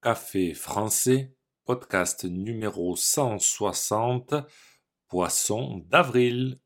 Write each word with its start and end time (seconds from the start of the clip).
Café 0.00 0.54
français, 0.54 1.34
podcast 1.64 2.24
numéro 2.24 2.94
160, 2.94 4.36
Poisson 5.08 5.84
d'avril. 5.88 6.60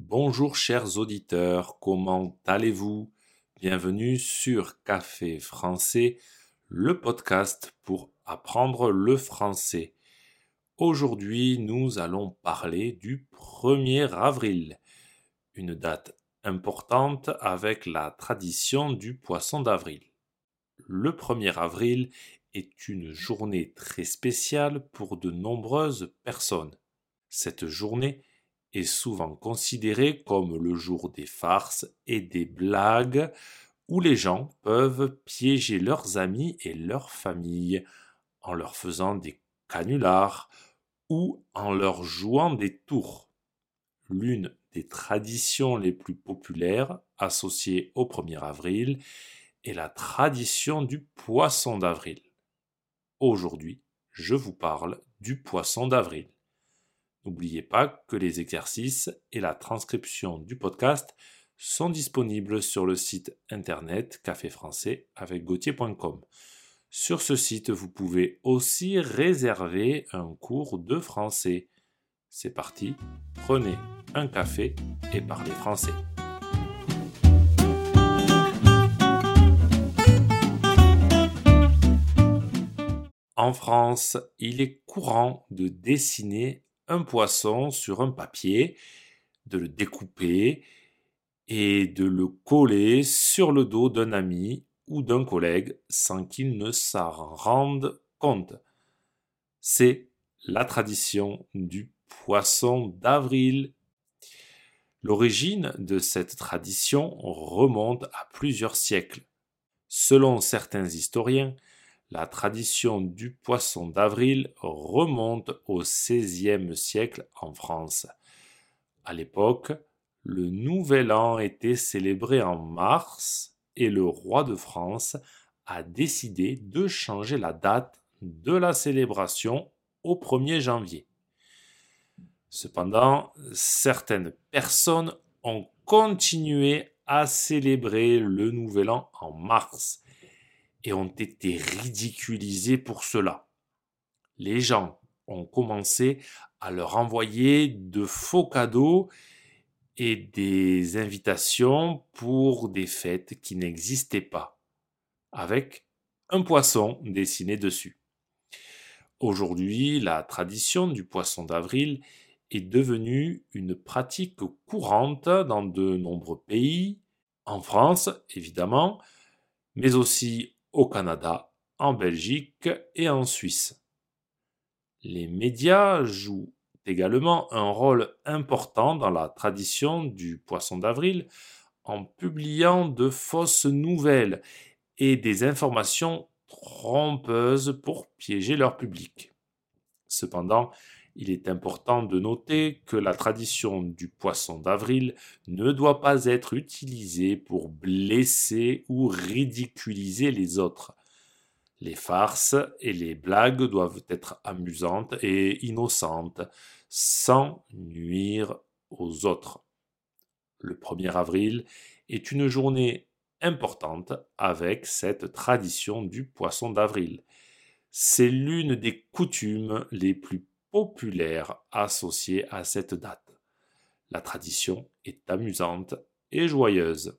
Bonjour 0.00 0.56
chers 0.56 0.98
auditeurs, 0.98 1.78
comment 1.78 2.36
allez-vous? 2.46 3.12
Bienvenue 3.60 4.18
sur 4.18 4.82
Café 4.82 5.38
français, 5.38 6.18
le 6.66 7.00
podcast 7.00 7.76
pour 7.84 8.10
apprendre 8.24 8.90
le 8.90 9.16
français. 9.16 9.94
Aujourd'hui, 10.80 11.58
nous 11.58 11.98
allons 11.98 12.30
parler 12.42 12.92
du 12.92 13.28
1er 13.34 14.14
avril, 14.14 14.78
une 15.52 15.74
date 15.74 16.16
importante 16.42 17.28
avec 17.40 17.84
la 17.84 18.12
tradition 18.12 18.90
du 18.90 19.14
poisson 19.14 19.60
d'avril. 19.60 20.00
Le 20.86 21.12
1er 21.12 21.52
avril 21.58 22.10
est 22.54 22.88
une 22.88 23.12
journée 23.12 23.74
très 23.74 24.04
spéciale 24.04 24.88
pour 24.92 25.18
de 25.18 25.30
nombreuses 25.30 26.14
personnes. 26.24 26.74
Cette 27.28 27.66
journée 27.66 28.22
est 28.72 28.84
souvent 28.84 29.36
considérée 29.36 30.22
comme 30.22 30.56
le 30.56 30.74
jour 30.76 31.10
des 31.10 31.26
farces 31.26 31.86
et 32.06 32.22
des 32.22 32.46
blagues 32.46 33.30
où 33.88 34.00
les 34.00 34.16
gens 34.16 34.48
peuvent 34.62 35.14
piéger 35.26 35.78
leurs 35.78 36.16
amis 36.16 36.56
et 36.62 36.72
leurs 36.72 37.10
familles 37.10 37.84
en 38.40 38.54
leur 38.54 38.76
faisant 38.76 39.14
des 39.14 39.42
canulars 39.68 40.48
ou 41.10 41.44
en 41.54 41.74
leur 41.74 42.04
jouant 42.04 42.54
des 42.54 42.78
tours. 42.78 43.28
L'une 44.08 44.56
des 44.72 44.86
traditions 44.86 45.76
les 45.76 45.92
plus 45.92 46.14
populaires 46.14 47.00
associées 47.18 47.92
au 47.94 48.06
1er 48.06 48.38
avril 48.38 49.02
est 49.64 49.74
la 49.74 49.88
tradition 49.88 50.82
du 50.82 51.00
poisson 51.00 51.78
d'avril. 51.78 52.22
Aujourd'hui, 53.18 53.82
je 54.12 54.34
vous 54.34 54.54
parle 54.54 55.02
du 55.20 55.42
poisson 55.42 55.86
d'avril. 55.86 56.30
N'oubliez 57.24 57.62
pas 57.62 58.02
que 58.06 58.16
les 58.16 58.40
exercices 58.40 59.10
et 59.32 59.40
la 59.40 59.54
transcription 59.54 60.38
du 60.38 60.56
podcast 60.56 61.14
sont 61.58 61.90
disponibles 61.90 62.62
sur 62.62 62.86
le 62.86 62.96
site 62.96 63.36
internet 63.50 64.22
café 64.22 64.48
français 64.48 65.08
avec 65.16 65.44
gauthier.com. 65.44 66.22
Sur 66.92 67.22
ce 67.22 67.36
site, 67.36 67.70
vous 67.70 67.88
pouvez 67.88 68.40
aussi 68.42 68.98
réserver 68.98 70.06
un 70.12 70.34
cours 70.40 70.76
de 70.80 70.98
français. 70.98 71.68
C'est 72.28 72.50
parti, 72.50 72.96
prenez 73.46 73.76
un 74.12 74.26
café 74.26 74.74
et 75.14 75.20
parlez 75.20 75.52
français. 75.52 75.92
En 83.36 83.52
France, 83.52 84.18
il 84.40 84.60
est 84.60 84.82
courant 84.84 85.46
de 85.50 85.68
dessiner 85.68 86.64
un 86.88 87.02
poisson 87.02 87.70
sur 87.70 88.00
un 88.00 88.10
papier, 88.10 88.76
de 89.46 89.58
le 89.58 89.68
découper 89.68 90.64
et 91.46 91.86
de 91.86 92.04
le 92.04 92.26
coller 92.26 93.04
sur 93.04 93.52
le 93.52 93.64
dos 93.64 93.90
d'un 93.90 94.12
ami 94.12 94.64
ou 94.86 95.02
d'un 95.02 95.24
collègue 95.24 95.78
sans 95.88 96.24
qu'il 96.24 96.56
ne 96.56 96.72
s'en 96.72 97.10
rende 97.10 98.00
compte. 98.18 98.54
C'est 99.60 100.08
la 100.44 100.64
tradition 100.64 101.46
du 101.54 101.92
poisson 102.08 102.88
d'avril. 102.88 103.72
L'origine 105.02 105.72
de 105.78 105.98
cette 105.98 106.36
tradition 106.36 107.10
remonte 107.20 108.04
à 108.12 108.28
plusieurs 108.32 108.76
siècles. 108.76 109.22
Selon 109.88 110.40
certains 110.40 110.86
historiens, 110.86 111.56
la 112.10 112.26
tradition 112.26 113.00
du 113.00 113.32
poisson 113.32 113.88
d'avril 113.88 114.52
remonte 114.56 115.50
au 115.66 115.78
XVIe 115.80 116.76
siècle 116.76 117.28
en 117.40 117.54
France. 117.54 118.06
À 119.04 119.12
l'époque, 119.12 119.72
le 120.24 120.50
nouvel 120.50 121.12
an 121.12 121.38
était 121.38 121.76
célébré 121.76 122.42
en 122.42 122.58
mars 122.58 123.49
et 123.76 123.90
le 123.90 124.04
roi 124.04 124.44
de 124.44 124.54
France 124.54 125.16
a 125.66 125.82
décidé 125.82 126.56
de 126.56 126.88
changer 126.88 127.38
la 127.38 127.52
date 127.52 128.00
de 128.22 128.52
la 128.52 128.72
célébration 128.72 129.70
au 130.02 130.16
1er 130.16 130.60
janvier. 130.60 131.06
Cependant, 132.48 133.32
certaines 133.52 134.32
personnes 134.50 135.14
ont 135.44 135.66
continué 135.84 136.92
à 137.06 137.26
célébrer 137.26 138.18
le 138.18 138.50
nouvel 138.50 138.90
an 138.90 139.10
en 139.20 139.32
mars 139.32 140.02
et 140.84 140.92
ont 140.92 141.08
été 141.08 141.56
ridiculisées 141.56 142.78
pour 142.78 143.04
cela. 143.04 143.46
Les 144.38 144.60
gens 144.60 144.98
ont 145.26 145.44
commencé 145.44 146.18
à 146.60 146.70
leur 146.70 146.96
envoyer 146.96 147.68
de 147.68 148.04
faux 148.04 148.48
cadeaux 148.48 149.08
et 150.02 150.16
des 150.16 150.96
invitations 150.96 152.02
pour 152.14 152.70
des 152.70 152.86
fêtes 152.86 153.38
qui 153.42 153.54
n'existaient 153.54 154.22
pas, 154.22 154.58
avec 155.30 155.84
un 156.30 156.40
poisson 156.40 156.98
dessiné 157.04 157.58
dessus. 157.58 158.00
Aujourd'hui, 159.18 160.00
la 160.00 160.22
tradition 160.22 160.88
du 160.88 161.04
poisson 161.04 161.44
d'avril 161.44 162.00
est 162.50 162.62
devenue 162.62 163.44
une 163.52 163.74
pratique 163.74 164.38
courante 164.64 165.28
dans 165.28 165.64
de 165.64 165.98
nombreux 165.98 166.40
pays, 166.46 166.98
en 167.44 167.60
France 167.60 168.08
évidemment, 168.30 169.02
mais 169.74 169.96
aussi 169.96 170.56
au 170.72 170.88
Canada, 170.88 171.52
en 171.76 171.92
Belgique 171.92 172.70
et 172.94 173.10
en 173.10 173.24
Suisse. 173.24 173.82
Les 175.02 175.26
médias 175.26 176.04
jouent 176.04 176.54
également 176.86 177.52
un 177.52 177.70
rôle 177.70 178.14
important 178.24 178.96
dans 178.96 179.10
la 179.10 179.28
tradition 179.28 180.04
du 180.04 180.38
poisson 180.38 180.78
d'avril 180.78 181.28
en 181.84 182.04
publiant 182.04 182.88
de 182.88 183.10
fausses 183.10 183.66
nouvelles 183.66 184.42
et 184.98 185.16
des 185.16 185.44
informations 185.44 186.28
trompeuses 186.46 187.80
pour 187.82 188.06
piéger 188.16 188.56
leur 188.56 188.76
public. 188.76 189.32
Cependant, 190.08 190.70
il 191.16 191.30
est 191.30 191.48
important 191.48 192.02
de 192.02 192.18
noter 192.18 192.82
que 192.86 192.96
la 192.96 193.14
tradition 193.14 193.82
du 193.82 194.08
poisson 194.08 194.58
d'avril 194.58 195.14
ne 195.48 195.72
doit 195.72 196.00
pas 196.00 196.24
être 196.26 196.54
utilisée 196.54 197.36
pour 197.36 197.68
blesser 197.68 198.84
ou 198.88 199.08
ridiculiser 199.08 200.30
les 200.30 200.58
autres. 200.58 200.94
Les 201.80 201.94
farces 201.94 202.56
et 202.80 202.92
les 202.92 203.14
blagues 203.14 203.62
doivent 203.62 204.02
être 204.08 204.40
amusantes 204.44 205.14
et 205.22 205.64
innocentes, 205.64 206.42
sans 206.88 207.64
nuire 207.72 208.58
aux 208.90 209.24
autres. 209.24 209.64
Le 210.58 210.74
1er 210.74 211.12
avril 211.12 211.64
est 212.08 212.32
une 212.32 212.48
journée 212.48 213.08
importante 213.40 214.12
avec 214.36 214.84
cette 214.84 215.32
tradition 215.32 216.02
du 216.02 216.26
poisson 216.26 216.70
d'avril. 216.70 217.22
C'est 217.90 218.28
l'une 218.28 218.74
des 218.74 219.06
coutumes 219.12 219.86
les 219.90 220.14
plus 220.14 220.46
populaires 220.70 221.56
associées 221.72 222.46
à 222.50 222.64
cette 222.64 222.94
date. 222.94 223.32
La 224.10 224.20
tradition 224.20 224.88
est 225.04 225.28
amusante 225.30 225.94
et 226.30 226.46
joyeuse. 226.46 227.18